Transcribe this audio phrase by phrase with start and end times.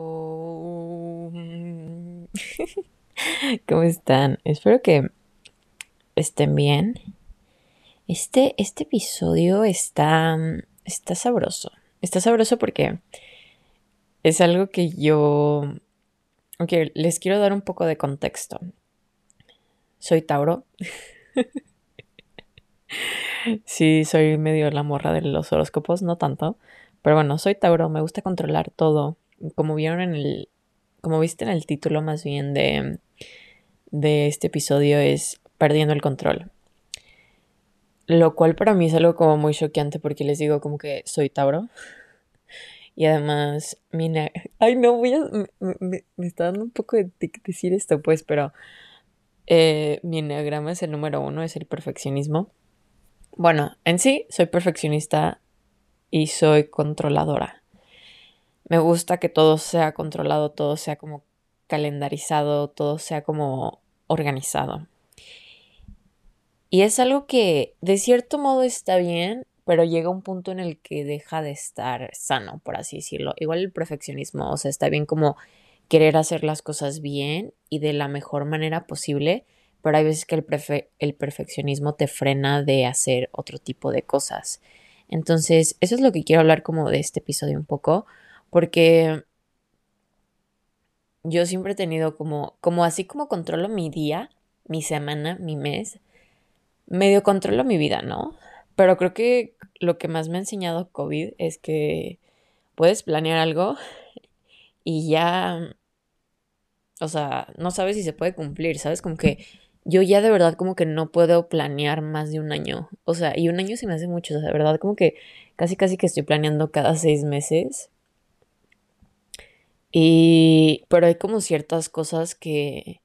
[0.00, 0.62] ¿Cómo
[3.82, 4.38] están?
[4.44, 5.10] Espero que
[6.14, 6.94] estén bien.
[8.06, 10.38] Este, este episodio está,
[10.84, 11.72] está sabroso.
[12.00, 13.00] Está sabroso porque
[14.22, 15.64] es algo que yo...
[16.60, 18.60] Ok, les quiero dar un poco de contexto.
[19.98, 20.64] Soy Tauro.
[23.64, 26.56] sí, soy medio la morra de los horóscopos, no tanto.
[27.02, 29.16] Pero bueno, soy Tauro, me gusta controlar todo.
[29.54, 30.48] Como vieron en el,
[31.00, 32.98] como viste en el título más bien de,
[33.90, 36.50] de este episodio es Perdiendo el control.
[38.06, 41.28] Lo cual para mí es algo como muy choqueante porque les digo como que soy
[41.28, 41.68] Tauro.
[42.94, 45.20] Y además, mira, ay no, voy a,
[45.60, 47.10] me, está dando un poco de
[47.44, 48.52] decir esto pues, pero
[49.46, 52.50] eh, mi enneagrama es el número uno, es el perfeccionismo.
[53.36, 55.40] Bueno, en sí soy perfeccionista
[56.10, 57.62] y soy controladora.
[58.68, 61.24] Me gusta que todo sea controlado, todo sea como
[61.66, 64.86] calendarizado, todo sea como organizado.
[66.70, 70.78] Y es algo que de cierto modo está bien, pero llega un punto en el
[70.78, 73.34] que deja de estar sano, por así decirlo.
[73.36, 75.36] Igual el perfeccionismo, o sea, está bien como
[75.88, 79.44] querer hacer las cosas bien y de la mejor manera posible,
[79.82, 80.46] pero hay veces que el,
[80.98, 84.60] el perfeccionismo te frena de hacer otro tipo de cosas.
[85.08, 88.06] Entonces, eso es lo que quiero hablar como de este episodio un poco,
[88.50, 89.24] porque
[91.22, 94.30] yo siempre he tenido como, como así como controlo mi día,
[94.66, 96.00] mi semana, mi mes,
[96.86, 98.36] medio controlo mi vida, ¿no?
[98.76, 102.18] Pero creo que lo que más me ha enseñado COVID es que
[102.74, 103.76] puedes planear algo
[104.84, 105.76] y ya,
[107.00, 109.02] o sea, no sabes si se puede cumplir, ¿sabes?
[109.02, 109.44] Como que
[109.84, 112.88] yo ya de verdad como que no puedo planear más de un año.
[113.04, 115.14] O sea, y un año se me hace mucho, o sea, de verdad como que
[115.56, 117.90] casi casi que estoy planeando cada seis meses.
[119.92, 123.00] Y, pero hay como ciertas cosas que,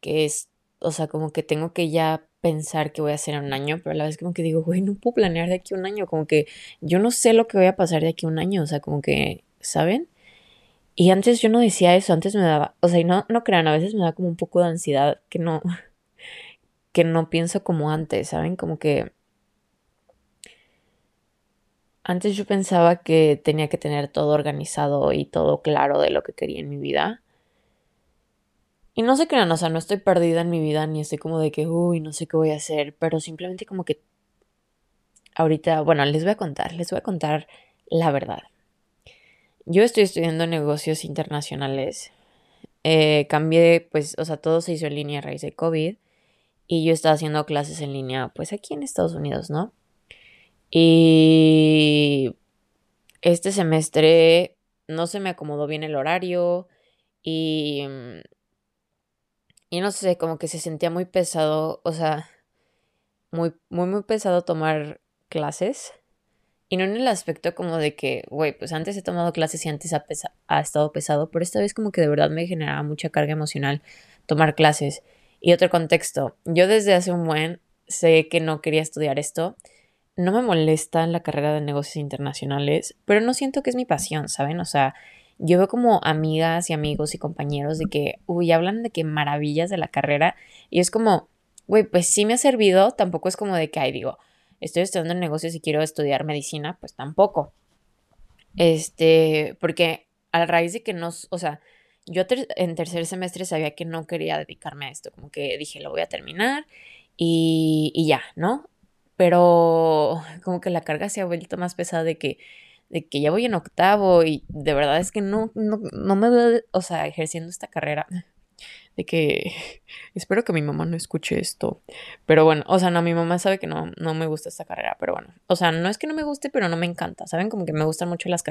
[0.00, 0.48] que es,
[0.80, 3.78] o sea, como que tengo que ya pensar que voy a hacer en un año,
[3.78, 6.06] pero a la vez como que digo, güey, no puedo planear de aquí un año,
[6.06, 6.46] como que
[6.80, 9.02] yo no sé lo que voy a pasar de aquí un año, o sea, como
[9.02, 10.08] que, ¿saben?
[10.96, 13.68] Y antes yo no decía eso, antes me daba, o sea, y no, no crean,
[13.68, 15.62] a veces me da como un poco de ansiedad que no,
[16.92, 18.56] que no pienso como antes, ¿saben?
[18.56, 19.12] Como que
[22.02, 26.32] antes yo pensaba que tenía que tener todo organizado y todo claro de lo que
[26.32, 27.22] quería en mi vida.
[28.94, 31.38] Y no se crean, o sea, no estoy perdida en mi vida ni estoy como
[31.38, 34.00] de que, uy, no sé qué voy a hacer, pero simplemente como que
[35.34, 37.46] ahorita, bueno, les voy a contar, les voy a contar
[37.86, 38.42] la verdad.
[39.66, 42.12] Yo estoy estudiando negocios internacionales.
[42.82, 45.96] Eh, cambié, pues, o sea, todo se hizo en línea a raíz de COVID.
[46.66, 49.72] Y yo estaba haciendo clases en línea, pues, aquí en Estados Unidos, ¿no?
[50.70, 52.36] Y
[53.22, 54.56] este semestre
[54.88, 56.68] no se me acomodó bien el horario
[57.22, 58.20] y, mm,
[59.70, 62.28] y no sé, como que se sentía muy pesado, o sea,
[63.30, 65.92] muy, muy, muy pesado tomar clases.
[66.68, 69.68] Y no en el aspecto como de que, güey, pues antes he tomado clases y
[69.68, 70.04] antes ha,
[70.46, 73.82] ha estado pesado, pero esta vez como que de verdad me generaba mucha carga emocional
[74.26, 75.02] tomar clases.
[75.40, 79.56] Y otro contexto, yo desde hace un buen sé que no quería estudiar esto
[80.20, 84.28] no me molesta la carrera de negocios internacionales, pero no siento que es mi pasión,
[84.28, 84.60] ¿saben?
[84.60, 84.94] O sea,
[85.38, 89.70] yo veo como amigas y amigos y compañeros de que, uy, hablan de que maravillas
[89.70, 90.36] de la carrera
[90.68, 91.28] y es como,
[91.66, 94.18] güey, pues sí me ha servido, tampoco es como de que, ay, digo,
[94.60, 97.52] estoy estudiando negocios y quiero estudiar medicina, pues tampoco.
[98.56, 101.60] Este, porque a raíz de que no, o sea,
[102.06, 102.24] yo
[102.56, 106.02] en tercer semestre sabía que no quería dedicarme a esto, como que dije, lo voy
[106.02, 106.66] a terminar
[107.16, 108.68] y, y ya, ¿no?
[109.20, 112.38] Pero como que la carga se ha vuelto más pesada de que,
[112.88, 116.30] de que ya voy en octavo y de verdad es que no, no, no me
[116.30, 118.06] veo, o sea, ejerciendo esta carrera.
[118.96, 119.52] De que
[120.14, 121.82] espero que mi mamá no escuche esto.
[122.24, 124.96] Pero bueno, o sea, no, mi mamá sabe que no, no me gusta esta carrera,
[124.98, 125.34] pero bueno.
[125.48, 127.26] O sea, no es que no me guste, pero no me encanta.
[127.26, 127.50] ¿Saben?
[127.50, 128.42] Como que me gustan mucho las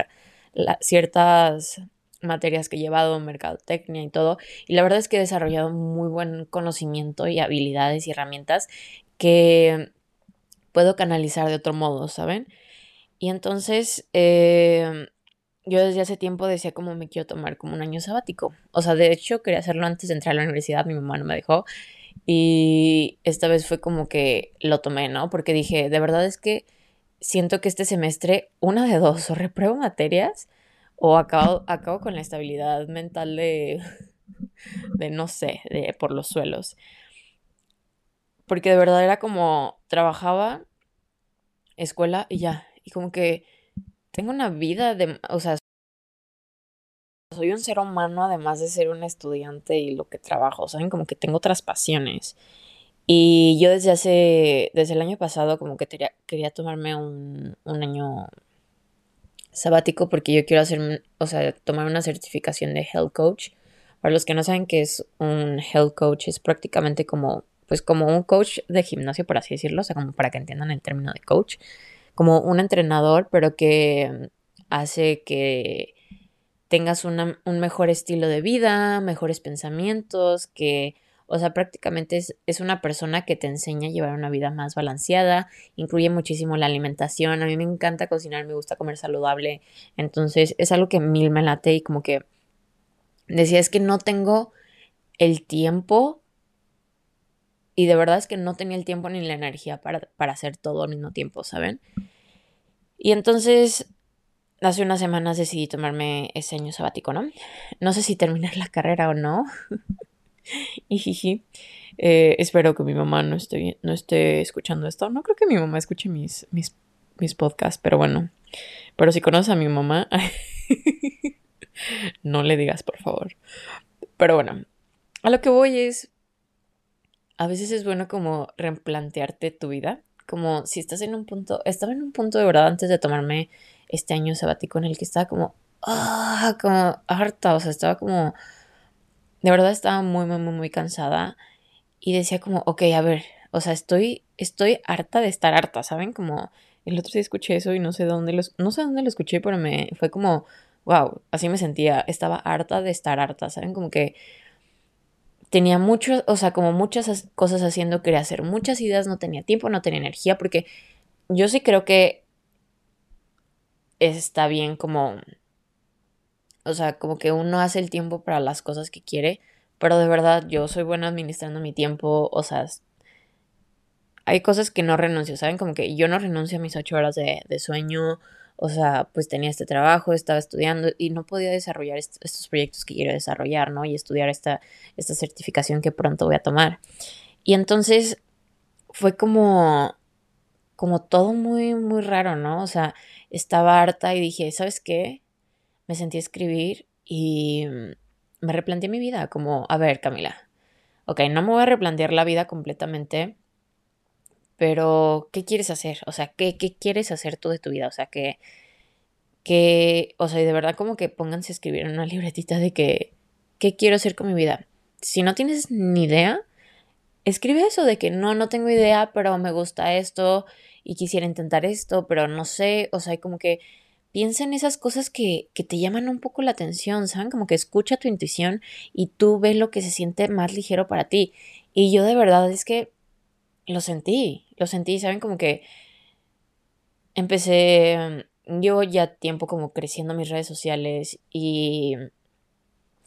[0.82, 1.82] ciertas
[2.22, 4.38] materias que he llevado, mercadotecnia y todo.
[4.68, 8.68] Y la verdad es que he desarrollado muy buen conocimiento y habilidades y herramientas
[9.18, 9.92] que
[10.72, 12.48] puedo canalizar de otro modo, ¿saben?
[13.20, 15.08] Y entonces em,
[15.66, 18.54] yo desde hace tiempo decía como me quiero tomar como un año sabático.
[18.72, 21.26] O sea, de hecho quería hacerlo antes de entrar a la universidad, mi mamá no
[21.26, 21.66] me dejó.
[22.26, 25.30] Y esta vez fue como que lo tomé, ¿no?
[25.30, 26.66] Porque dije, de verdad es que
[27.22, 30.48] siento que este semestre, una de dos, o repruebo materias
[30.96, 33.82] o acabo, acabo con la estabilidad mental de,
[34.96, 36.78] de no sé, de por los suelos
[38.50, 40.66] porque de verdad era como trabajaba,
[41.78, 42.68] escuela y ya.
[42.84, 43.46] Y como que
[44.12, 45.58] tengo una vida de, o sea,
[47.34, 50.90] soy un ser humano además de ser un estudiante y lo que trabajo, ¿saben?
[50.90, 52.36] Como que tengo otras pasiones.
[53.08, 55.88] Y yo desde hace, desde el año pasado como que
[56.26, 58.28] quería, tomarme un, un año
[59.52, 63.50] sabático porque yo quiero hacer, o sea, tomar una certificación de health coach.
[64.02, 68.08] Para los que no saben qué es un health coach, es prácticamente como, pues como
[68.08, 71.14] un coach de gimnasio, por así decirlo, o sea, como para que entiendan el término
[71.14, 71.58] de coach,
[72.16, 74.30] como un entrenador, pero que
[74.70, 75.94] hace que
[76.68, 80.96] tengas un mejor estilo de vida, mejores pensamientos, que,
[81.28, 84.76] o sea, prácticamente es, es, una persona que te enseña a llevar una vida más
[84.76, 89.62] balanceada, incluye muchísimo la alimentación, a mí me encanta cocinar, me gusta comer saludable,
[89.96, 92.24] entonces es algo que mil me late y como que
[93.28, 94.54] decía, es que no tengo
[95.20, 96.22] el tiempo
[97.80, 100.58] y de verdad es que no tenía el tiempo ni la energía para, para hacer
[100.58, 101.80] todo al mismo tiempo, ¿saben?
[102.98, 103.86] Y entonces
[104.60, 107.32] hace unas semanas decidí tomarme ese año sabático, ¿no?
[107.80, 109.46] No sé si terminar la carrera o no.
[110.90, 111.42] y
[111.98, 115.10] eh, espero que mi mamá no esté, no esté escuchando esto.
[115.10, 116.76] No creo que mi mamá escuche mis, mis,
[117.18, 118.30] mis podcasts, pero bueno.
[118.98, 120.10] Pero si conoces a mi mamá,
[122.24, 123.38] no le digas, por favor.
[124.18, 124.66] Pero bueno,
[125.24, 126.12] a lo que voy es,
[127.40, 130.02] a veces es bueno como replantearte tu vida.
[130.28, 133.50] Como si estás en un punto, estaba en un punto de verdad antes de tomarme
[133.88, 138.34] este año sabático en el que estaba como, ah, como harta, o sea, estaba como,
[139.42, 141.38] de verdad estaba muy, muy, muy, muy cansada
[142.02, 146.12] y decía como, ok, a ver, o sea, estoy, estoy harta de estar harta, ¿saben?
[146.12, 146.52] Como
[146.84, 149.40] el otro día escuché eso y no sé dónde lo, no sé dónde lo escuché,
[149.40, 150.46] pero me fue como,
[150.84, 153.74] wow, así me sentía, estaba harta de estar harta, ¿saben?
[153.74, 154.16] Como que
[155.50, 159.70] tenía mucho, o sea, como muchas cosas haciendo, quería hacer muchas ideas, no tenía tiempo,
[159.70, 160.66] no tenía energía, porque
[161.30, 162.24] yo sí creo que
[164.00, 165.16] está bien como,
[166.64, 169.40] o sea, como que uno hace el tiempo para las cosas que quiere,
[169.78, 172.66] pero de verdad yo soy buena administrando mi tiempo, o sea,
[174.26, 175.58] hay cosas que no renuncio, ¿saben?
[175.58, 178.20] Como que yo no renuncio a mis ocho horas de, sueño,
[178.62, 182.94] o sea, pues tenía este trabajo, estaba estudiando y no podía desarrollar estos proyectos que
[182.94, 183.86] quiero desarrollar, ¿no?
[183.86, 184.60] Y estudiar esta,
[184.98, 186.80] esta certificación que pronto voy a tomar.
[187.46, 188.18] Y entonces
[188.90, 189.96] fue como,
[190.76, 192.62] como todo muy, muy raro, ¿no?
[192.62, 192.96] O sea,
[193.30, 195.22] estaba harta y dije, ¿sabes qué?
[195.88, 197.66] Me sentí a escribir y
[198.42, 200.36] me replanteé mi vida, como, a ver, Camila,
[201.06, 203.38] ok, no me voy a replantear la vida completamente,
[204.60, 206.00] pero ¿qué quieres hacer?
[206.06, 207.88] O sea, ¿qué, qué quieres hacer tú de tu vida?
[207.88, 208.38] O sea, que,
[209.44, 213.14] que, o sea, de verdad como que pónganse a escribir en una libretita de que,
[213.58, 214.68] ¿qué quiero hacer con mi vida?
[215.02, 216.42] Si no tienes ni idea,
[217.26, 220.46] escribe eso de que no, no tengo idea, pero me gusta esto
[220.84, 223.60] y quisiera intentar esto, pero no sé, o sea, como que
[224.12, 227.30] piensa en esas cosas que, que te llaman un poco la atención, ¿saben?
[227.30, 228.62] Como que escucha tu intuición
[228.94, 231.34] y tú ves lo que se siente más ligero para ti.
[231.74, 232.92] Y yo de verdad es que
[233.74, 235.20] lo sentí, lo sentí, ¿saben?
[235.20, 235.64] Como que
[237.16, 241.96] empecé, yo ya tiempo como creciendo mis redes sociales y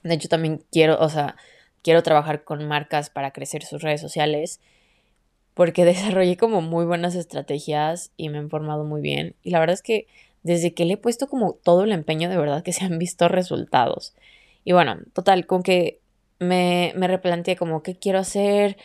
[0.02, 1.36] de hecho también quiero, o sea,
[1.82, 4.60] quiero trabajar con marcas para crecer sus redes sociales
[5.54, 9.34] porque desarrollé como muy buenas estrategias y me he informado muy bien.
[9.42, 10.06] Y la verdad es que
[10.42, 13.28] desde que le he puesto como todo el empeño de verdad que se han visto
[13.28, 14.14] resultados.
[14.64, 16.00] Y bueno, total, con que
[16.38, 18.76] me, me replanteé como qué quiero hacer,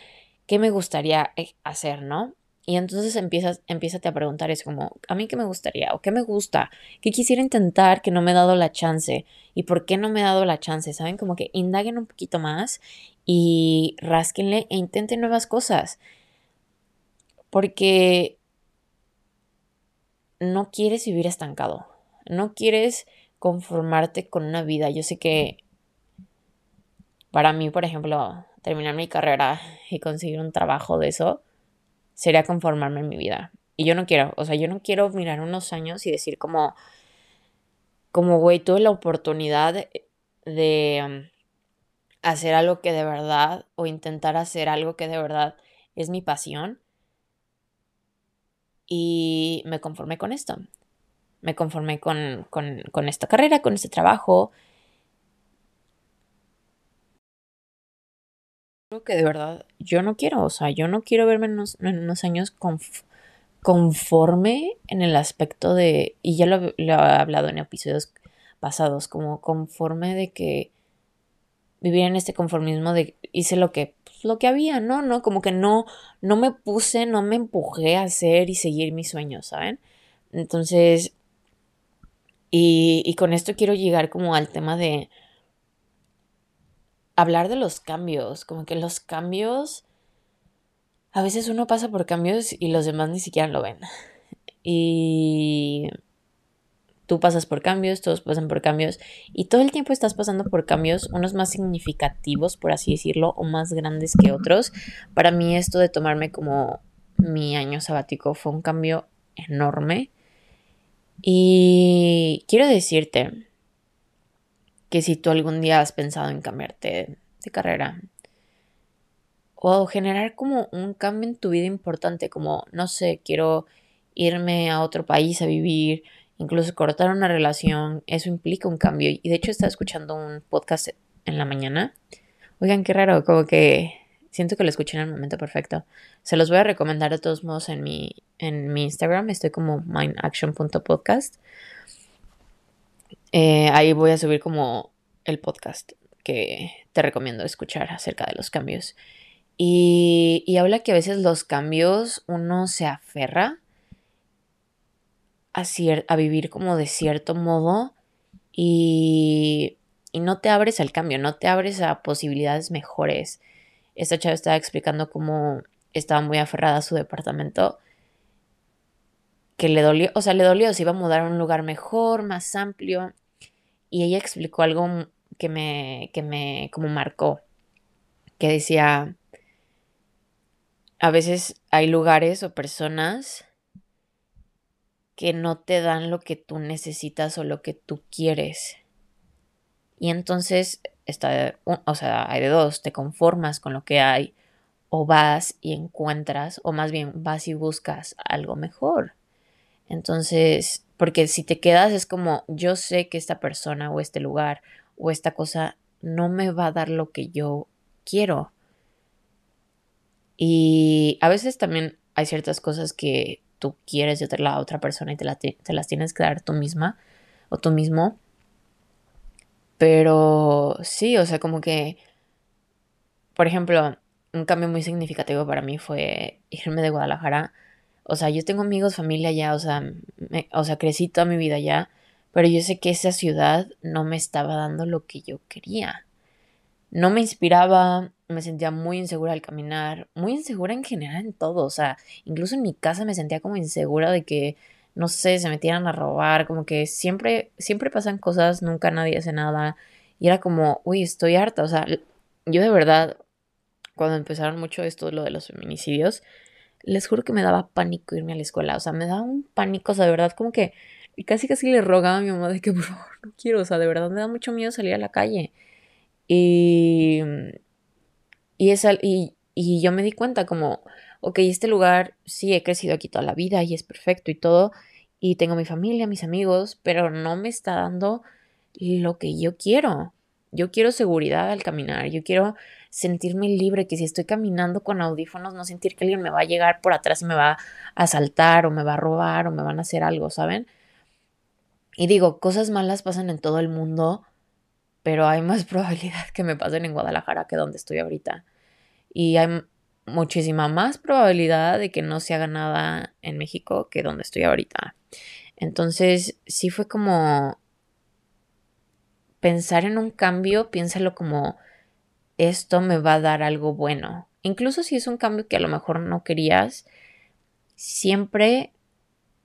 [0.48, 2.34] qué me gustaría eh, hacer, ¿no?
[2.66, 3.60] Y entonces empiezas,
[4.04, 5.94] a preguntar, es como, ¿a mí qué me gustaría?
[5.94, 6.70] ¿O qué me gusta?
[7.00, 9.24] ¿Qué quisiera intentar que no me he dado la chance?
[9.54, 10.92] ¿Y por qué no me he dado la chance?
[10.92, 11.16] ¿Saben?
[11.16, 12.80] Como que indaguen un poquito más
[13.24, 15.98] y rásquenle e intenten nuevas cosas
[17.48, 18.38] porque
[20.40, 21.86] no quieres vivir estancado,
[22.28, 23.06] no quieres
[23.38, 24.90] conformarte con una vida.
[24.90, 25.64] Yo sé que
[27.30, 29.60] para mí, por ejemplo, terminar mi carrera
[29.90, 31.42] y conseguir un trabajo de eso
[32.14, 33.52] sería conformarme en mi vida.
[33.76, 36.74] Y yo no quiero, o sea, yo no quiero mirar unos años y decir como,
[38.10, 39.86] como, güey, tuve la oportunidad
[40.44, 41.38] de um,
[42.22, 45.56] hacer algo que de verdad, o intentar hacer algo que de verdad
[45.94, 46.80] es mi pasión
[48.88, 50.56] y me conformé con esto.
[51.40, 52.46] Me conformé con,
[53.06, 54.50] esta carrera, con este trabajo.
[58.90, 62.24] Creo que de verdad yo no quiero, o sea, yo no quiero verme en unos,
[62.24, 62.54] años
[63.62, 68.10] conforme en el aspecto de, y ya lo, lo, he hablado en episodios
[68.60, 70.70] pasados, como conforme de que
[71.82, 75.02] vivir en este conformismo de hice lo que lo que había, ¿no?
[75.02, 75.20] ¿no?
[75.20, 75.84] Como que no,
[76.22, 79.78] no me puse, no me empujé a hacer y seguir mis sueños, ¿saben?
[80.32, 81.12] Entonces,
[82.50, 85.10] y, y con esto quiero llegar como al tema de,
[87.18, 89.84] hablar de los cambios, como que los cambios,
[91.10, 93.78] a veces uno pasa por cambios y los demás ni siquiera lo ven.
[94.62, 95.88] Y
[97.06, 99.00] tú pasas por cambios, todos pasan por cambios
[99.32, 103.42] y todo el tiempo estás pasando por cambios, unos más significativos, por así decirlo, o
[103.42, 104.72] más grandes que otros.
[105.12, 106.78] Para mí esto de tomarme como
[107.16, 110.12] mi año sabático fue un cambio enorme.
[111.20, 113.47] Y quiero decirte
[114.90, 118.00] que si tú algún día has pensado en cambiarte de carrera
[119.54, 123.66] o generar como un cambio en tu vida importante, como, no sé, quiero
[124.14, 126.04] irme a otro país a vivir,
[126.38, 129.10] incluso cortar una relación, eso implica un cambio.
[129.10, 130.88] Y de hecho estaba escuchando un podcast
[131.24, 131.92] en la mañana.
[132.60, 133.94] Oigan, qué raro, como que
[134.30, 135.84] siento que lo escuché en el momento perfecto.
[136.22, 139.80] Se los voy a recomendar de todos modos en mi, en mi Instagram, estoy como
[139.80, 141.36] mindaction.podcast.
[143.32, 144.92] Eh, ahí voy a subir como
[145.24, 145.92] el podcast
[146.24, 148.96] que te recomiendo escuchar acerca de los cambios.
[149.56, 153.58] Y, y habla que a veces los cambios uno se aferra
[155.52, 155.64] a,
[156.06, 157.94] a vivir como de cierto modo
[158.52, 159.78] y,
[160.12, 163.40] y no te abres al cambio, no te abres a posibilidades mejores.
[163.94, 167.78] Esta chava estaba explicando cómo estaba muy aferrada a su departamento
[169.58, 172.22] que le dolió, o sea, le dolió, se iba a mudar a un lugar mejor,
[172.22, 173.12] más amplio.
[173.90, 177.40] Y ella explicó algo que me, que me como marcó,
[178.38, 179.16] que decía,
[181.00, 183.46] a veces hay lugares o personas
[185.16, 188.76] que no te dan lo que tú necesitas o lo que tú quieres.
[189.98, 194.34] Y entonces, está, o sea, hay de dos, te conformas con lo que hay
[194.88, 199.17] o vas y encuentras, o más bien vas y buscas algo mejor.
[199.88, 204.62] Entonces, porque si te quedas es como, yo sé que esta persona o este lugar
[204.96, 207.66] o esta cosa no me va a dar lo que yo
[208.04, 208.52] quiero.
[210.36, 215.16] Y a veces también hay ciertas cosas que tú quieres de la otra persona y
[215.16, 216.96] te, te las tienes que dar tú misma
[217.48, 218.18] o tú mismo.
[219.78, 221.96] Pero sí, o sea, como que,
[223.34, 223.96] por ejemplo,
[224.32, 227.52] un cambio muy significativo para mí fue irme de Guadalajara
[228.10, 229.92] o sea, yo tengo amigos, familia allá, o sea,
[230.52, 231.90] o sea, crecí toda mi vida allá,
[232.32, 236.06] pero yo sé que esa ciudad no me estaba dando lo que yo quería.
[236.90, 241.66] No me inspiraba, me sentía muy insegura al caminar, muy insegura en general en todo,
[241.66, 244.56] o sea, incluso en mi casa me sentía como insegura de que,
[244.94, 249.34] no sé, se metieran a robar, como que siempre, siempre pasan cosas, nunca nadie hace
[249.34, 249.76] nada,
[250.18, 251.86] y era como, uy, estoy harta, o sea,
[252.46, 253.18] yo de verdad,
[253.94, 256.22] cuando empezaron mucho esto, lo de los feminicidios,
[256.82, 258.76] les juro que me daba pánico irme a la escuela.
[258.76, 260.72] O sea, me daba un pánico, o sea, de verdad, como que
[261.26, 263.60] casi casi le rogaba a mi mamá de que por favor no quiero.
[263.60, 265.52] O sea, de verdad me da mucho miedo salir a la calle.
[266.28, 267.22] Y.
[268.60, 270.82] Y, esa, y, y yo me di cuenta como,
[271.20, 274.72] ok, este lugar sí he crecido aquí toda la vida y es perfecto y todo.
[275.20, 278.22] Y tengo mi familia, mis amigos, pero no me está dando
[278.80, 280.12] lo que yo quiero.
[280.52, 282.54] Yo quiero seguridad al caminar, yo quiero
[282.90, 286.44] sentirme libre, que si estoy caminando con audífonos, no sentir que alguien me va a
[286.44, 287.58] llegar por atrás y me va a
[287.94, 290.66] asaltar o me va a robar o me van a hacer algo, ¿saben?
[291.96, 294.24] Y digo, cosas malas pasan en todo el mundo,
[295.02, 298.44] pero hay más probabilidad que me pasen en Guadalajara que donde estoy ahorita.
[299.12, 299.62] Y hay
[300.06, 304.94] muchísima más probabilidad de que no se haga nada en México que donde estoy ahorita.
[305.56, 307.58] Entonces, sí fue como
[309.40, 311.56] pensar en un cambio, piénsalo como
[312.38, 314.28] esto me va a dar algo bueno.
[314.42, 316.86] Incluso si es un cambio que a lo mejor no querías,
[317.74, 318.72] siempre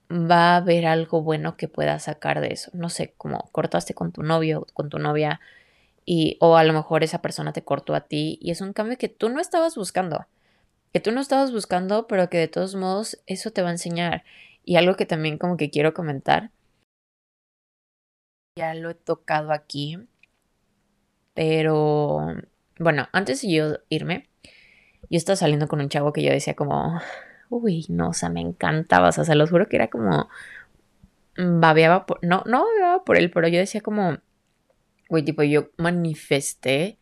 [0.09, 2.71] va a haber algo bueno que puedas sacar de eso.
[2.73, 5.41] No sé, como cortaste con tu novio, con tu novia,
[6.05, 8.97] y, o a lo mejor esa persona te cortó a ti, y es un cambio
[8.97, 10.27] que tú no estabas buscando.
[10.93, 14.23] Que tú no estabas buscando, pero que de todos modos eso te va a enseñar.
[14.63, 16.51] Y algo que también como que quiero comentar.
[18.55, 19.97] Ya lo he tocado aquí.
[21.33, 22.35] Pero
[22.79, 24.27] bueno, antes de yo irme,
[25.09, 27.01] yo estaba saliendo con un chavo que yo decía como,
[27.49, 30.29] uy, no, o sea, me encantaba, o sea, se los juro que era como,
[31.37, 34.17] babeaba por, no, no babeaba por él, pero yo decía como,
[35.09, 36.97] uy, tipo, yo manifesté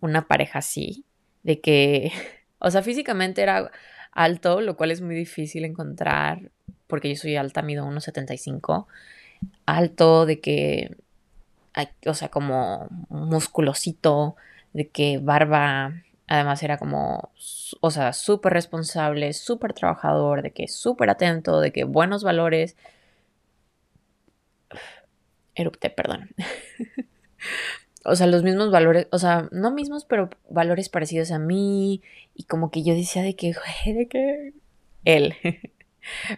[0.00, 1.04] una pareja así,
[1.42, 2.12] de que,
[2.58, 3.70] o sea, físicamente era
[4.12, 6.50] alto, lo cual es muy difícil encontrar,
[6.86, 8.86] porque yo soy alta, mido 1,75,
[9.66, 10.96] alto, de que,
[12.06, 14.36] o sea, como musculosito,
[14.72, 17.32] de que Barba además era como,
[17.80, 22.76] o sea, súper responsable, súper trabajador, de que súper atento, de que buenos valores.
[25.54, 26.30] Erupté, perdón.
[28.04, 32.02] o sea, los mismos valores, o sea, no mismos, pero valores parecidos a mí.
[32.34, 33.54] Y como que yo decía de que,
[33.86, 34.52] de que
[35.04, 35.34] él.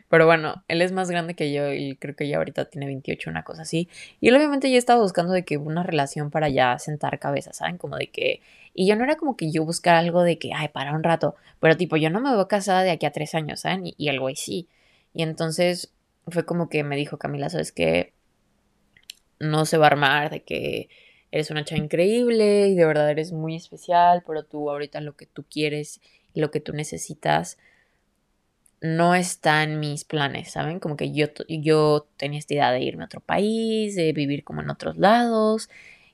[0.09, 3.31] Pero bueno, él es más grande que yo y creo que ya ahorita tiene 28,
[3.31, 3.89] una cosa así.
[4.21, 7.79] Y obviamente ya estaba buscando de que una relación para ya sentar cabeza, ¿saben?
[7.79, 8.41] Como de que...
[8.75, 11.35] Y yo no era como que yo buscara algo de que, ay, para un rato.
[11.61, 13.87] Pero tipo, yo no me veo casada de aquí a tres años, ¿saben?
[13.87, 14.69] Y, y el güey sí.
[15.13, 15.93] Y entonces
[16.29, 18.13] fue como que me dijo Camila, ¿sabes qué?
[19.39, 20.89] No se va a armar de que
[21.31, 25.27] eres una chava increíble y de verdad eres muy especial, pero tú ahorita lo que
[25.27, 26.01] tú quieres
[26.35, 27.59] y lo que tú necesitas
[28.81, 30.81] no está en mis planes, ¿saben?
[30.81, 34.63] Como que yo, yo tenía esta idea de irme a otro país, de vivir como
[34.63, 35.69] en otros lados.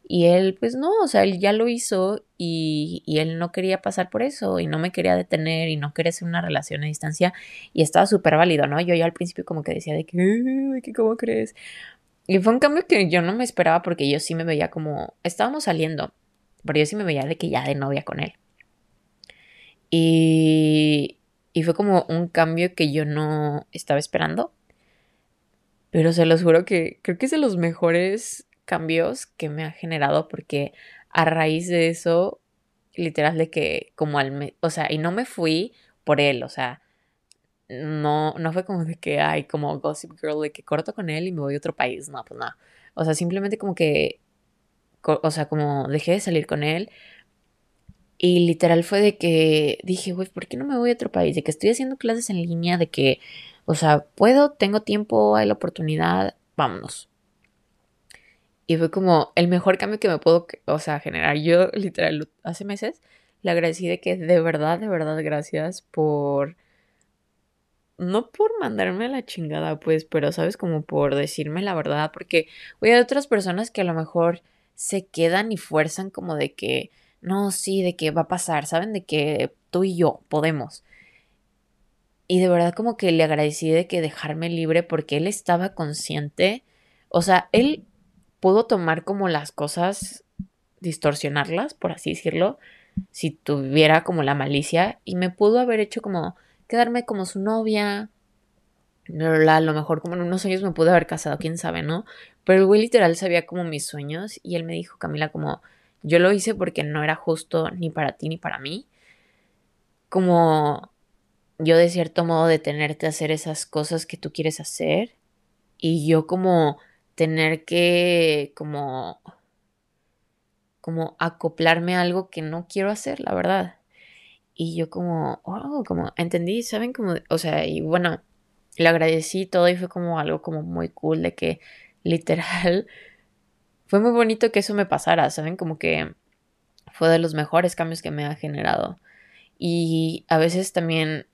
[0.09, 3.83] Y él, pues no, o sea, él ya lo hizo y, y él no quería
[3.83, 6.87] pasar por eso y no me quería detener y no quería hacer una relación a
[6.87, 7.33] distancia
[7.73, 8.81] y estaba súper válido, ¿no?
[8.81, 11.55] Yo ya al principio como que decía de que, de que, ¿cómo crees?
[12.29, 15.15] Y fue un cambio que yo no me esperaba porque yo sí me veía como,
[15.25, 16.13] estábamos saliendo,
[16.65, 18.35] pero yo sí me veía de que ya de novia con él.
[19.91, 21.19] Y,
[21.57, 24.53] y fue como un cambio que yo no estaba esperando.
[25.91, 29.71] Pero se los juro que creo que es de los mejores cambios que me ha
[29.71, 30.75] generado porque
[31.09, 32.43] a raíz de eso,
[32.95, 34.55] literal de que como al...
[34.61, 35.73] o sea, y no me fui
[36.05, 36.83] por él, o sea,
[37.71, 41.27] no, no fue como de que, hay como Gossip Girl, de que corto con él
[41.27, 42.51] y me voy a otro país, no, pues no.
[42.93, 44.21] O sea, simplemente como que,
[45.03, 46.91] o sea, como dejé de salir con él,
[48.19, 51.35] y literal fue de que dije, güey, ¿por qué no me voy a otro país?
[51.35, 53.21] De que estoy haciendo clases en línea, de que,
[53.67, 57.09] o sea, puedo, tengo tiempo, hay la oportunidad, vámonos.
[58.67, 61.37] Y fue como el mejor cambio que me puedo, o sea, generar.
[61.37, 63.01] Yo literal hace meses
[63.43, 66.57] le agradecí de que de verdad, de verdad, gracias por...
[67.99, 72.49] No por mandarme a la chingada, pues, pero sabes, como por decirme la verdad, porque,
[72.79, 74.43] güey, hay otras personas que a lo mejor
[74.75, 78.93] se quedan y fuerzan como de que no, sí, de que va a pasar, ¿saben?
[78.93, 80.85] De que tú y yo podemos.
[82.29, 86.65] Y de verdad como que le agradecí de que dejarme libre porque él estaba consciente,
[87.09, 87.85] o sea, él
[88.41, 90.25] pudo tomar como las cosas,
[90.81, 92.59] distorsionarlas, por así decirlo,
[93.11, 96.37] si tuviera como la malicia y me pudo haber hecho como
[96.69, 98.11] quedarme como su novia.
[99.09, 102.05] A lo mejor como en unos años me pude haber casado, quién sabe, ¿no?
[102.45, 105.63] Pero el güey literal sabía como mis sueños y él me dijo, Camila, como
[106.03, 108.87] yo lo hice porque no era justo ni para ti ni para mí.
[110.09, 110.91] Como
[111.59, 115.17] yo de cierto modo detenerte a hacer esas cosas que tú quieres hacer
[115.79, 116.79] y yo como
[117.15, 119.21] tener que como
[120.81, 123.77] como acoplarme a algo que no quiero hacer, la verdad.
[124.55, 126.93] Y yo como, oh, como entendí, ¿saben?
[126.93, 128.23] Como, o sea, y bueno,
[128.77, 131.61] le agradecí todo y fue como algo como muy cool de que
[132.05, 132.87] literal
[133.87, 135.57] fue muy bonito que eso me pasara, ¿saben?
[135.57, 136.15] Como que
[136.93, 138.99] fue de los mejores cambios que me ha generado.
[139.59, 141.27] Y a veces también,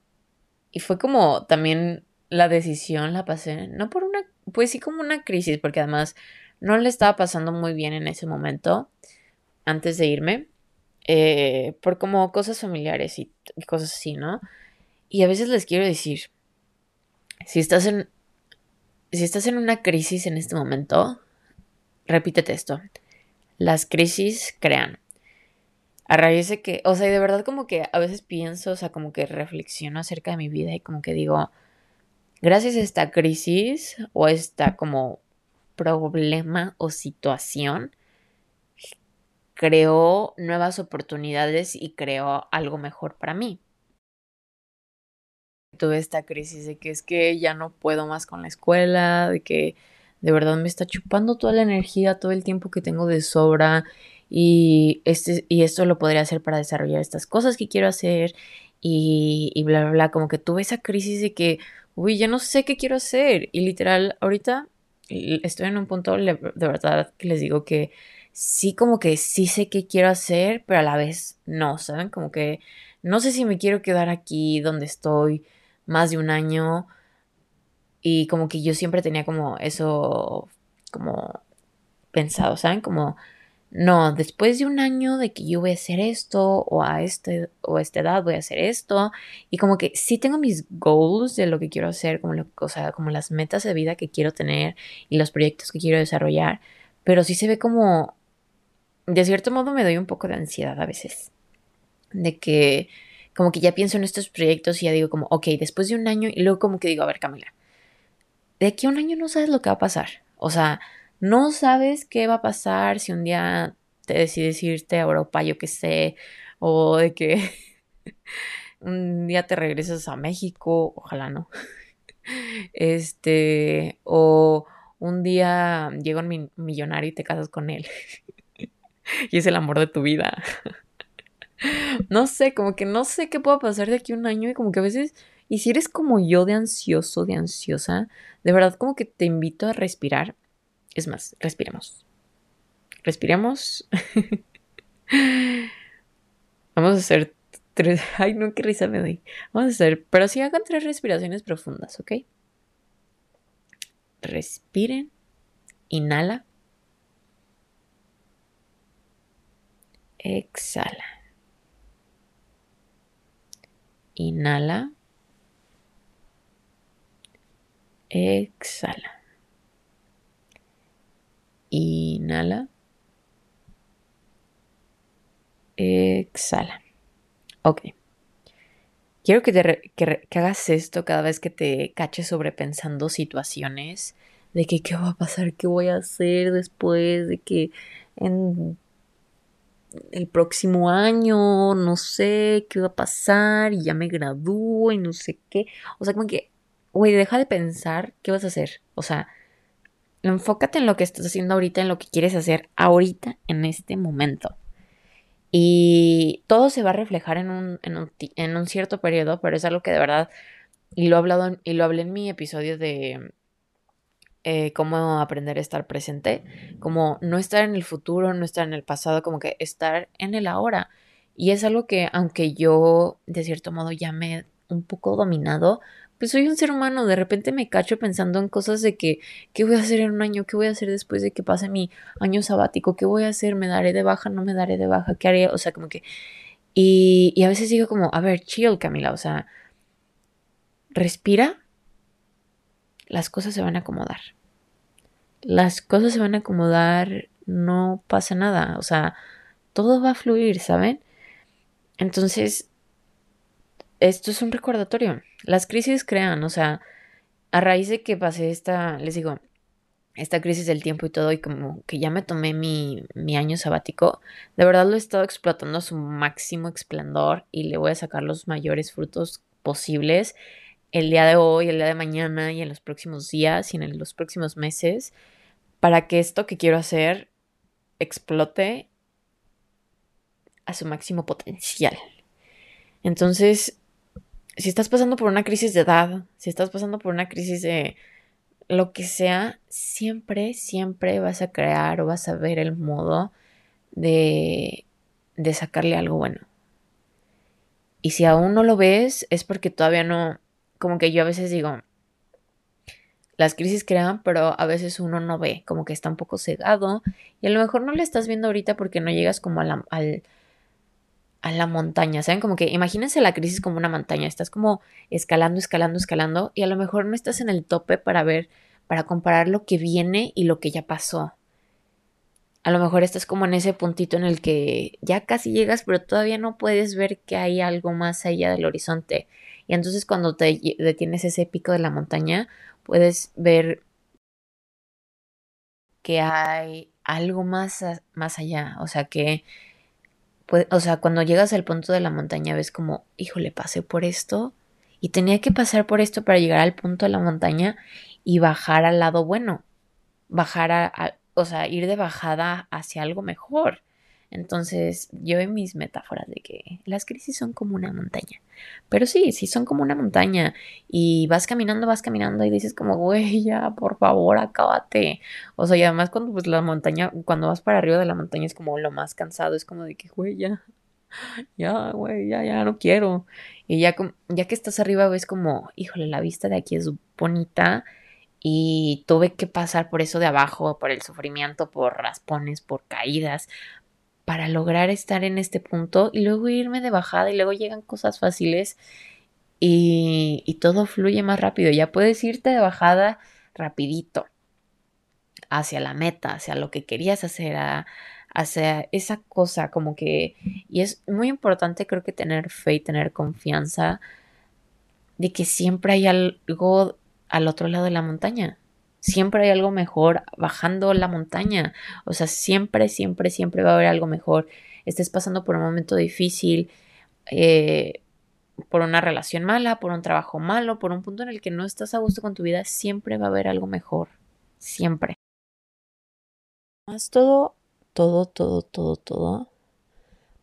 [0.71, 4.21] y fue como también la decisión la pasé, no por una,
[4.53, 6.15] pues sí como una crisis, porque además
[6.61, 8.89] no le estaba pasando muy bien en ese momento,
[9.65, 10.49] antes de irme,
[11.07, 14.41] eh, por como cosas familiares y, y cosas así, ¿no?
[15.09, 16.31] Y a veces les quiero decir,
[17.47, 18.09] si estás en,
[19.11, 21.21] si estás en una crisis en este momento,
[22.07, 22.81] repítete esto.
[23.59, 24.99] Las crisis crean.
[26.07, 28.77] A raíz de que, o sea, y de verdad como que a veces pienso, o
[28.77, 31.51] sea, como que reflexiono acerca de mi vida y como que digo,
[32.43, 35.21] gracias a esta crisis o esta como
[35.77, 37.95] problema o situación,
[39.55, 43.61] creó nuevas oportunidades y creó algo mejor para mí.
[45.79, 49.41] Tuve esta crisis de que es que ya no puedo más con la escuela, de
[49.41, 49.77] que
[50.23, 53.85] de verdad me está chupando toda la energía, todo el tiempo que tengo de sobra
[54.31, 58.35] y, este, y esto lo podría hacer para desarrollar estas cosas que quiero hacer
[58.81, 61.59] y, y bla, bla, bla, como que tuve esa crisis de que,
[61.95, 64.69] uy, ya no sé qué quiero hacer y literal, ahorita
[65.09, 67.91] estoy en un punto de verdad que les digo que
[68.33, 72.09] sí como que sí sé qué quiero hacer, pero a la vez no, ¿saben?
[72.09, 72.61] Como que
[73.03, 75.45] no sé si me quiero quedar aquí donde estoy
[75.87, 76.87] más de un año
[78.03, 80.49] y como que yo siempre tenía como eso,
[80.91, 81.41] como
[82.11, 82.81] pensado, ¿saben?
[82.81, 83.17] Como,
[83.71, 87.49] no, después de un año de que yo voy a hacer esto, o a, este,
[87.63, 89.13] o esta edad voy a hacer esto,
[89.51, 92.69] y como que sí tengo mis goals de lo que quiero hacer, como, lo, o
[92.69, 94.77] sea, como las metas de vida que quiero tener
[95.09, 96.61] y los proyectos que quiero desarrollar,
[97.05, 98.15] pero sí se ve como,
[99.07, 101.31] de cierto modo me doy un poco de ansiedad a veces,
[102.13, 102.89] de que
[103.35, 106.09] como que ya pienso en estos proyectos y ya digo como, ok, después de un
[106.09, 107.55] año, y luego como que digo, a ver, Camila,
[108.63, 110.09] de aquí a un año no sabes lo que va a pasar.
[110.37, 110.79] O sea,
[111.19, 113.75] no sabes qué va a pasar si un día
[114.07, 116.15] te decides irte a Europa, yo qué sé,
[116.61, 117.51] o de que
[118.81, 121.51] un día te regresas a México, ojalá no.
[122.73, 124.67] Este, o
[125.01, 127.85] un día llega un millonario y te casas con él.
[129.33, 130.41] y es el amor de tu vida.
[132.09, 134.55] no sé, como que no sé qué pueda pasar de aquí a un año y
[134.55, 135.17] como que a veces,
[135.53, 138.09] y si eres como yo de ansioso, de ansiosa,
[138.43, 140.35] de verdad como que te invito a respirar.
[140.95, 142.07] Es más, respiremos.
[143.03, 143.87] Respiremos.
[146.75, 147.35] Vamos a hacer
[147.75, 148.01] tres.
[148.17, 149.21] Ay, no, qué risa me doy.
[149.53, 150.07] Vamos a hacer.
[150.09, 152.13] Pero sí hagan tres respiraciones profundas, ¿ok?
[154.23, 155.11] Respiren.
[155.91, 156.47] Inhala.
[160.19, 161.05] Exhala.
[164.15, 164.93] Inhala.
[168.13, 169.23] Exhala.
[171.71, 172.69] Inhala.
[175.79, 176.83] Exhala.
[177.63, 177.95] Ok.
[179.25, 184.15] Quiero que, te que, hagas esto cada vez que te caches sobrepensando situaciones
[184.53, 187.71] de que qué va a pasar, qué voy a hacer después, de que
[188.17, 188.77] en
[190.11, 195.15] el próximo año, no sé qué va a pasar y ya me gradúo y no
[195.15, 195.67] sé qué.
[195.99, 196.52] O sea, como que,
[196.93, 198.81] güey, deja de pensar qué vas a hacer.
[198.95, 199.29] O sea,
[200.23, 203.97] enfócate en lo que estás haciendo ahorita, en lo que quieres hacer ahorita, en este
[203.97, 204.57] momento.
[205.51, 209.83] Y todo se va a reflejar en un, en un, cierto periodo, pero es algo
[209.83, 210.31] que de verdad,
[210.95, 213.33] y lo he hablado y lo hablé en mi episodio de
[214.45, 216.45] eh, cómo aprender a estar presente,
[216.81, 220.35] como no estar en el futuro, no estar en el pasado, como que estar en
[220.35, 220.89] el ahora.
[221.37, 225.81] Y es algo que, aunque yo de cierto modo ya me he un poco dominado,
[226.23, 229.19] pues soy un ser humano, de repente me cacho pensando en cosas de que,
[229.53, 230.45] ¿qué voy a hacer en un año?
[230.45, 232.95] ¿Qué voy a hacer después de que pase mi año sabático?
[232.95, 233.57] ¿Qué voy a hacer?
[233.57, 234.31] ¿Me daré de baja?
[234.31, 235.17] ¿No me daré de baja?
[235.17, 235.49] ¿Qué haré?
[235.49, 236.05] O sea, como que...
[236.75, 239.49] Y, y a veces digo como, a ver, chill, Camila, o sea,
[240.91, 241.59] respira,
[243.09, 244.21] las cosas se van a acomodar.
[245.41, 249.17] Las cosas se van a acomodar, no pasa nada, o sea,
[249.73, 251.01] todo va a fluir, ¿saben?
[251.99, 252.69] Entonces,
[254.09, 256.81] esto es un recordatorio las crisis crean, o sea,
[257.51, 259.41] a raíz de que pasé esta, les digo,
[260.15, 263.57] esta crisis del tiempo y todo, y como que ya me tomé mi, mi año
[263.57, 264.21] sabático,
[264.57, 268.23] de verdad lo he estado explotando a su máximo esplendor y le voy a sacar
[268.23, 270.35] los mayores frutos posibles
[270.93, 273.99] el día de hoy, el día de mañana y en los próximos días y en
[273.99, 275.15] los próximos meses
[275.81, 277.29] para que esto que quiero hacer
[277.99, 278.89] explote
[280.67, 281.97] a su máximo potencial.
[283.03, 283.82] Entonces,
[284.57, 287.97] si estás pasando por una crisis de edad, si estás pasando por una crisis de
[288.69, 293.33] lo que sea, siempre, siempre vas a crear o vas a ver el modo
[293.91, 294.85] de,
[295.37, 296.41] de sacarle algo bueno.
[298.03, 300.41] Y si aún no lo ves, es porque todavía no,
[300.79, 301.83] como que yo a veces digo,
[303.37, 307.03] las crisis crean, pero a veces uno no ve, como que está un poco cegado
[307.41, 310.23] y a lo mejor no le estás viendo ahorita porque no llegas como al,
[311.43, 312.41] a la montaña, ¿saben?
[312.41, 316.67] Como que imagínense la crisis como una montaña, estás como escalando, escalando, escalando y a
[316.67, 318.49] lo mejor no estás en el tope para ver,
[318.87, 321.35] para comparar lo que viene y lo que ya pasó.
[322.65, 326.01] A lo mejor estás como en ese puntito en el que ya casi llegas, pero
[326.01, 329.27] todavía no puedes ver que hay algo más allá del horizonte.
[329.67, 332.49] Y entonces cuando te detienes ese pico de la montaña,
[332.85, 333.83] puedes ver
[336.03, 338.77] que hay algo más, más allá.
[338.81, 339.45] O sea, que
[340.53, 344.05] pues, o sea, cuando llegas al punto de la montaña ves como, híjole, pasé por
[344.05, 344.53] esto
[345.01, 347.79] y tenía que pasar por esto para llegar al punto de la montaña
[348.23, 349.63] y bajar al lado bueno,
[350.29, 353.81] bajar a o sea, ir de bajada hacia algo mejor.
[354.33, 358.41] Entonces, yo en mis metáforas de que las crisis son como una montaña.
[358.89, 360.55] Pero sí, sí son como una montaña.
[360.89, 365.21] Y vas caminando, vas caminando y dices como, güey, ya, por favor, acábate.
[365.57, 368.47] O sea, y además cuando pues la montaña, cuando vas para arriba de la montaña
[368.47, 369.55] es como lo más cansado.
[369.55, 370.63] Es como de que, güey, ya,
[371.57, 373.27] ya, güey, ya, ya, no quiero.
[373.67, 373.95] Y ya,
[374.29, 377.85] ya que estás arriba ves como, híjole, la vista de aquí es bonita.
[378.45, 383.49] Y tuve que pasar por eso de abajo, por el sufrimiento, por raspones, por caídas,
[384.25, 388.19] para lograr estar en este punto y luego irme de bajada y luego llegan cosas
[388.19, 388.77] fáciles
[389.65, 391.71] y, todo fluye más rápido.
[391.71, 393.19] Ya puedes irte de bajada
[393.55, 394.27] rapidito
[395.51, 397.57] hacia la meta, hacia lo que querías hacer,
[398.35, 400.37] hacia esa cosa como que...
[400.69, 404.01] Y es muy importante creo que tener fe y tener confianza
[405.19, 406.97] de que siempre hay algo
[407.29, 408.59] al otro lado de la montaña.
[409.03, 411.75] Siempre hay algo mejor bajando la montaña.
[412.05, 414.47] O sea, siempre, siempre, siempre va a haber algo mejor.
[414.85, 416.71] Estés pasando por un momento difícil,
[417.29, 418.01] eh,
[418.69, 421.65] por una relación mala, por un trabajo malo, por un punto en el que no
[421.65, 424.07] estás a gusto con tu vida, siempre va a haber algo mejor.
[424.59, 425.17] Siempre.
[426.87, 427.57] Más todo,
[427.95, 429.49] todo, todo, todo, todo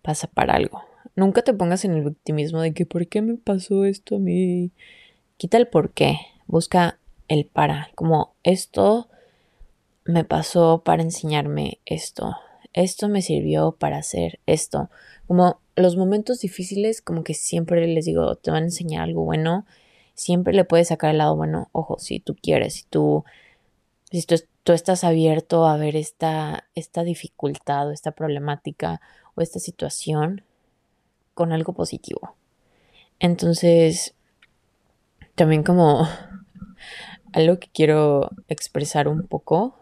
[0.02, 0.84] pasa para algo.
[1.16, 4.74] Nunca te pongas en el victimismo de que ¿por qué me pasó esto a mí?
[5.38, 6.18] Quita el por qué.
[6.46, 6.99] Busca
[7.30, 7.90] el para.
[7.96, 9.08] Como esto
[10.04, 12.36] me pasó para enseñarme esto.
[12.74, 14.90] Esto me sirvió para hacer esto.
[15.28, 19.66] Como los momentos difíciles, como que siempre les digo, te van a enseñar algo bueno.
[20.16, 21.70] Siempre le puedes sacar el lado bueno.
[21.72, 23.24] Ojo, si tú quieres, si tú,
[24.12, 29.00] si tú, tú estás abierto a ver esta, esta dificultad o esta problemática
[29.36, 30.44] o esta situación,
[31.34, 32.36] con algo positivo.
[33.20, 34.14] Entonces,
[35.36, 36.06] también como
[37.34, 39.76] algo que quiero expresar un poco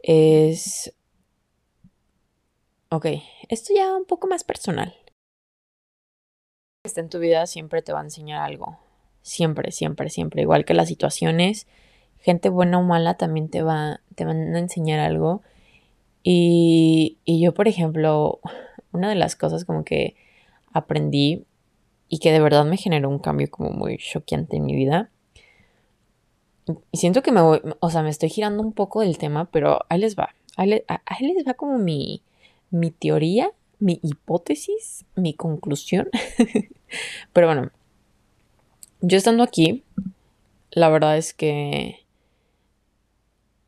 [0.00, 0.94] es...
[2.90, 3.06] Ok,
[3.48, 4.94] esto ya un poco más personal.
[6.84, 8.78] Está en tu vida siempre te va a enseñar algo.
[9.22, 10.42] Siempre, siempre, siempre.
[10.42, 11.66] Igual que las situaciones,
[12.18, 15.42] gente buena o mala también te, va, te van a enseñar algo.
[16.22, 18.40] Y, y yo, por ejemplo,
[18.92, 20.16] una de las cosas como que
[20.72, 21.46] aprendí
[22.08, 25.11] y que de verdad me generó un cambio como muy choqueante en mi vida.
[26.66, 29.80] Y siento que me voy, o sea, me estoy girando un poco del tema, pero
[29.88, 30.34] ahí les va.
[30.56, 32.22] Ahí, les, va como mi,
[32.70, 36.08] mi teoría, mi hipótesis, mi conclusión.
[37.32, 37.70] pero bueno,
[39.00, 39.82] yo estando aquí,
[40.70, 42.06] la verdad es que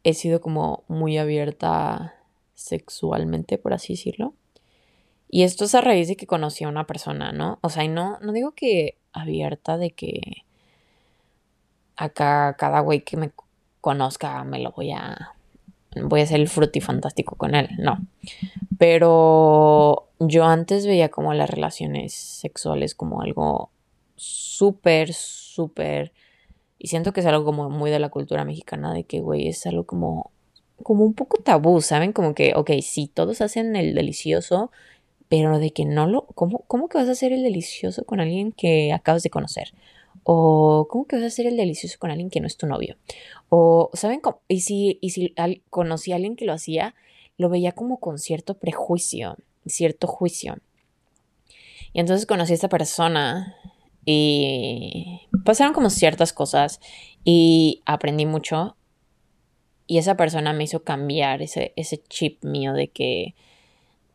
[0.05, 2.15] he sido como muy abierta
[2.55, 4.35] sexualmente, por así decirlo.
[5.29, 7.59] Y esto es a raíz de que conocí a una persona, ¿no?
[7.63, 10.45] O sea, no, no digo que abierta de que
[11.97, 13.31] acá cada güey que me
[13.81, 15.35] conozca me lo voy a
[16.03, 17.99] voy a hacer el frutifantástico con él, no.
[18.79, 23.71] Pero yo antes veía como las relaciones sexuales como algo
[24.17, 26.13] súper, súper...
[26.79, 29.65] Y siento que es algo como muy de la cultura mexicana, de que, güey, es
[29.67, 30.33] algo como,
[30.83, 32.13] como un poco tabú, ¿saben?
[32.13, 34.71] Como que, ok, sí, todos hacen el delicioso,
[35.29, 38.53] pero de que no lo, ¿cómo, ¿cómo que vas a hacer el delicioso con alguien
[38.53, 39.73] que acabas de conocer?
[40.23, 42.97] O ¿cómo que vas a hacer el delicioso con alguien que no es tu novio?
[43.49, 44.41] O, ¿saben cómo?
[44.49, 45.35] Y si, y si
[45.71, 46.95] conocí a alguien que lo hacía,
[47.37, 50.57] lo veía como con cierto prejuicio, cierto juicio.
[51.93, 53.57] Y entonces conocí a esta persona
[54.05, 56.81] y pasaron como ciertas cosas
[57.25, 58.77] y aprendí mucho.
[59.87, 63.35] Y esa persona me hizo cambiar ese, ese chip mío de que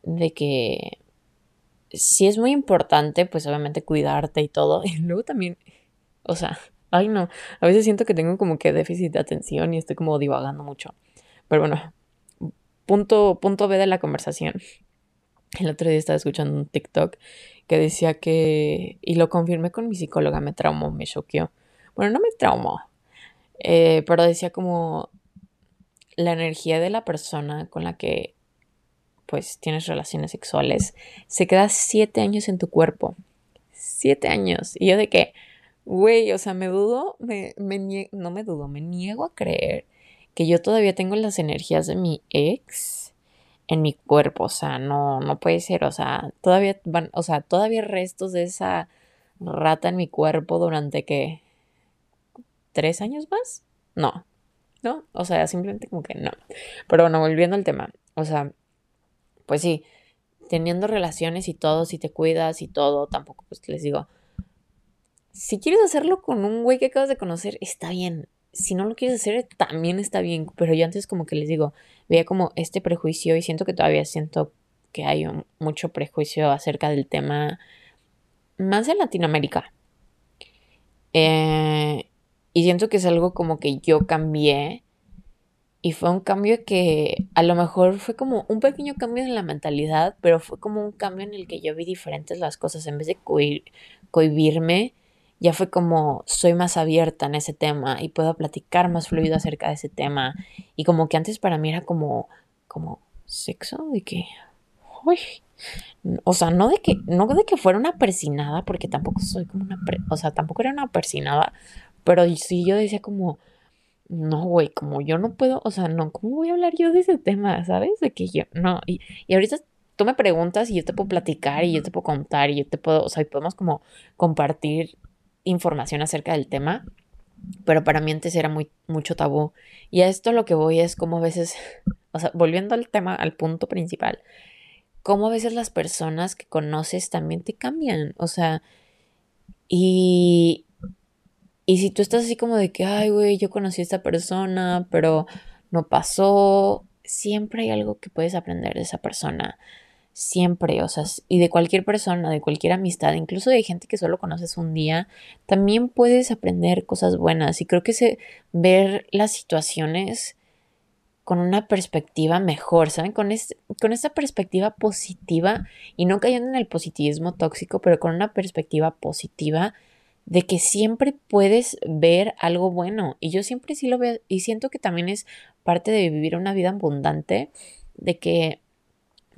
[0.03, 0.99] de que
[1.91, 4.83] sí es muy importante, pues obviamente cuidarte y todo.
[4.85, 5.57] Y luego también,
[6.23, 6.59] o sea,
[6.91, 7.29] ay no,
[7.59, 10.93] a veces siento que tengo como que déficit de atención y estoy como divagando mucho.
[11.47, 11.93] Pero bueno,
[12.85, 14.53] punto, punto B de la conversación.
[15.59, 17.15] El otro día estaba escuchando un TikTok
[17.67, 21.51] que decía que, y lo confirmé con mi psicóloga, me traumó, me choqueó.
[21.95, 22.81] Bueno, no me traumó,
[23.59, 25.09] eh, pero decía como
[26.15, 28.35] la energía de la persona con la que
[29.29, 30.95] pues tienes relaciones sexuales,
[31.27, 33.15] se queda siete años en tu cuerpo.
[33.71, 34.73] Siete años.
[34.79, 35.33] Y yo de que,
[35.89, 39.85] güey, o sea, me dudo, me, me no me dudo, me niego a creer
[40.35, 43.13] que yo todavía tengo las energías de mi ex
[43.67, 44.43] en mi cuerpo.
[44.43, 45.83] O sea, no, no puede ser.
[45.83, 48.87] O sea, todavía van, o sea, todavía restos de esa
[49.39, 51.41] rata en mi cuerpo durante que
[52.71, 53.63] tres años más.
[53.95, 54.25] No,
[54.83, 56.31] no, o sea, simplemente como que no.
[56.87, 58.51] Pero bueno, volviendo al tema, o sea,
[59.47, 59.83] pues sí,
[60.49, 64.07] teniendo relaciones y todo, si te cuidas y todo, tampoco pues les digo,
[65.31, 68.27] si quieres hacerlo con un güey que acabas de conocer, está bien.
[68.51, 70.47] Si no lo quieres hacer, también está bien.
[70.55, 71.73] Pero yo antes como que les digo,
[72.07, 74.51] veía como este prejuicio y siento que todavía siento
[74.91, 75.25] que hay
[75.59, 77.59] mucho prejuicio acerca del tema
[78.57, 79.71] más en Latinoamérica.
[81.13, 82.05] Eh,
[82.53, 84.83] y siento que es algo como que yo cambié
[85.81, 89.43] y fue un cambio que a lo mejor fue como un pequeño cambio en la
[89.43, 92.85] mentalidad, pero fue como un cambio en el que yo vi diferentes las cosas.
[92.85, 93.17] En vez de
[94.11, 94.93] cohibirme,
[95.39, 99.67] ya fue como soy más abierta en ese tema y puedo platicar más fluido acerca
[99.67, 100.35] de ese tema.
[100.75, 102.27] Y como que antes para mí era como,
[102.67, 104.25] como sexo, de que,
[105.05, 105.17] uy,
[106.23, 109.63] o sea, no de que, no de que fuera una persinada, porque tampoco soy como
[109.63, 111.53] una, o sea, tampoco era una persinada,
[112.03, 113.39] pero sí yo decía como,
[114.09, 116.99] no, güey, como yo no puedo, o sea, no, ¿cómo voy a hablar yo de
[117.01, 117.91] ese tema, sabes?
[118.01, 119.57] De que yo, no, y, y ahorita
[119.95, 122.67] tú me preguntas y yo te puedo platicar y yo te puedo contar y yo
[122.67, 123.81] te puedo, o sea, podemos como
[124.17, 124.97] compartir
[125.43, 126.85] información acerca del tema,
[127.65, 129.53] pero para mí antes era muy, mucho tabú.
[129.91, 131.55] Y a esto lo que voy es como a veces,
[132.11, 134.19] o sea, volviendo al tema, al punto principal,
[135.03, 138.61] cómo a veces las personas que conoces también te cambian, o sea,
[139.67, 140.65] y,
[141.65, 144.87] y si tú estás así como de que, ay, güey, yo conocí a esta persona,
[144.91, 145.27] pero
[145.71, 149.57] no pasó, siempre hay algo que puedes aprender de esa persona
[150.13, 154.17] siempre, o sea, y de cualquier persona, de cualquier amistad, incluso de gente que solo
[154.17, 155.07] conoces un día,
[155.45, 158.19] también puedes aprender cosas buenas y creo que se,
[158.51, 160.35] ver las situaciones
[161.23, 163.11] con una perspectiva mejor, ¿saben?
[163.11, 163.29] Con,
[163.79, 168.95] con esta perspectiva positiva y no cayendo en el positivismo tóxico, pero con una perspectiva
[168.95, 169.75] positiva
[170.25, 173.17] de que siempre puedes ver algo bueno.
[173.19, 175.27] Y yo siempre sí lo veo y siento que también es
[175.63, 177.51] parte de vivir una vida abundante,
[177.95, 178.59] de que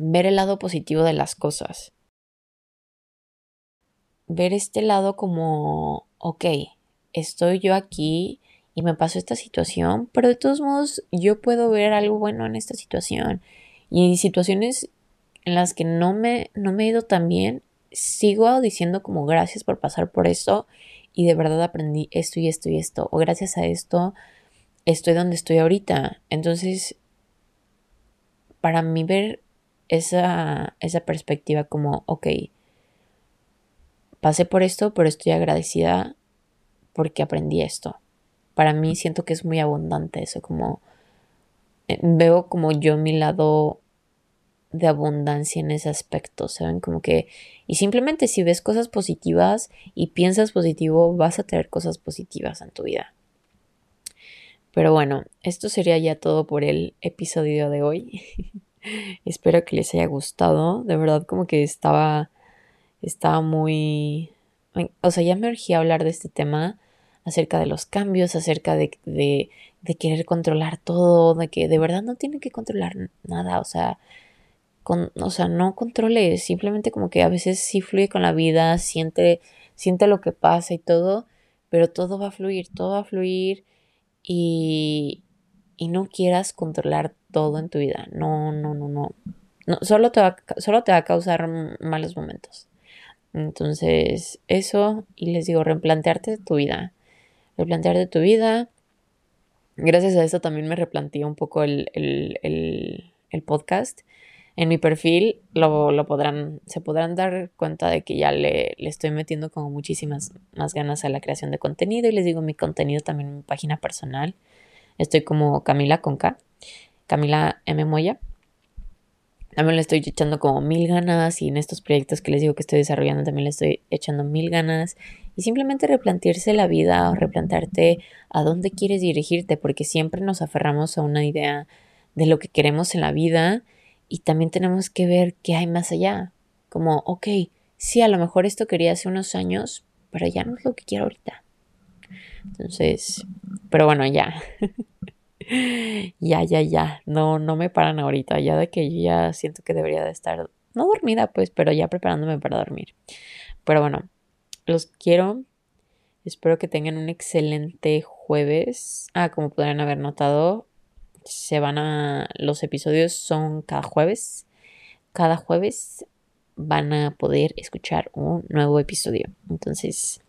[0.01, 1.93] ver el lado positivo de las cosas.
[4.27, 6.45] Ver este lado como, ok,
[7.13, 8.39] estoy yo aquí
[8.73, 12.55] y me pasó esta situación, pero de todos modos yo puedo ver algo bueno en
[12.55, 13.41] esta situación.
[13.89, 14.89] Y en situaciones
[15.45, 17.61] en las que no me, no me he ido tan bien,
[17.91, 20.65] sigo diciendo como gracias por pasar por eso
[21.13, 23.07] y de verdad aprendí esto y esto y esto.
[23.11, 24.15] O gracias a esto
[24.85, 26.21] estoy donde estoy ahorita.
[26.29, 26.95] Entonces,
[28.61, 29.41] para mí ver
[29.91, 32.27] esa, esa perspectiva como, ok,
[34.21, 36.15] pasé por esto, pero estoy agradecida
[36.93, 37.97] porque aprendí esto.
[38.56, 40.82] Para mí siento que es muy abundante eso, como
[41.89, 43.82] eh, veo como yo mi lado
[44.71, 46.80] de abundancia en ese aspecto, ¿saben?
[46.80, 47.27] Como que,
[47.67, 52.71] y simplemente si ves cosas positivas y piensas positivo, vas a tener cosas positivas en
[52.71, 53.13] tu vida.
[54.73, 58.21] Pero bueno, esto sería ya todo por el episodio de hoy.
[59.25, 60.83] Espero que les haya gustado.
[60.83, 62.29] De verdad, como que estaba.
[63.01, 64.31] Estaba muy.
[65.01, 66.77] O sea, ya me urgía hablar de este tema
[67.25, 69.49] acerca de los cambios, acerca de, de,
[69.81, 73.99] de, querer controlar todo, de que de verdad no tienen que controlar nada, o sea,
[74.83, 78.77] con, o sea, no controle, simplemente como que a veces sí fluye con la vida,
[78.77, 79.41] siente,
[79.75, 81.25] siente lo que pasa y todo,
[81.69, 83.65] pero todo va a fluir, todo va a fluir
[84.23, 85.23] y,
[85.81, 88.07] y no quieras controlar todo en tu vida.
[88.11, 89.15] No, no, no, no.
[89.81, 92.67] solo, te va, solo te va a causar malos momentos.
[93.33, 96.93] Entonces, eso, y les digo, replantearte tu vida.
[97.57, 98.69] Replantearte tu vida.
[99.75, 101.89] Gracias a eso también me replanteé un poco el,
[103.47, 104.01] podcast.
[104.55, 109.09] En mi perfil lo, podrán, se podrán dar cuenta de que ya le, le, estoy
[109.09, 112.07] metiendo como muchísimas más ganas a la creación de contenido.
[112.07, 114.35] Y les digo, mi contenido también en mi página personal.
[114.97, 116.38] Estoy como Camila con K,
[117.08, 117.86] Camila M.
[117.86, 118.19] Moya.
[119.56, 122.62] También le estoy echando como mil ganas y en estos proyectos que les digo que
[122.62, 124.95] estoy desarrollando también le estoy echando mil ganas.
[125.36, 127.99] Y simplemente replantearse la vida o replantearte
[128.30, 131.67] a dónde quieres dirigirte, porque siempre nos aferramos a una idea
[132.15, 133.63] de lo que queremos en la vida
[134.08, 136.32] y también tenemos que ver qué hay más allá.
[136.69, 137.27] Como, ok,
[137.77, 140.84] sí, a lo mejor esto quería hace unos años, pero ya no es lo que
[140.84, 141.43] quiero ahorita.
[142.45, 143.25] Entonces,
[143.69, 144.41] pero bueno, ya.
[146.19, 147.01] ya, ya, ya.
[147.06, 148.39] No, no me paran ahorita.
[148.39, 151.88] Ya de que yo ya siento que debería de estar, no dormida, pues, pero ya
[151.88, 152.95] preparándome para dormir.
[153.63, 154.10] Pero bueno,
[154.65, 155.43] los quiero.
[156.23, 159.08] Espero que tengan un excelente jueves.
[159.13, 160.67] Ah, como podrán haber notado,
[161.25, 162.30] se van a.
[162.36, 164.45] Los episodios son cada jueves.
[165.13, 166.06] Cada jueves
[166.56, 169.30] van a poder escuchar un nuevo episodio.
[169.49, 170.21] Entonces,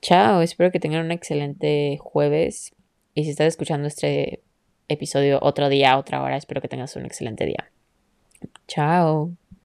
[0.00, 0.42] chao.
[0.42, 2.74] Espero que tengan un excelente jueves.
[3.14, 4.42] Y si estás escuchando este
[4.88, 6.36] episodio otro día, otra hora.
[6.36, 7.70] Espero que tengas un excelente día.
[8.68, 9.32] Chao.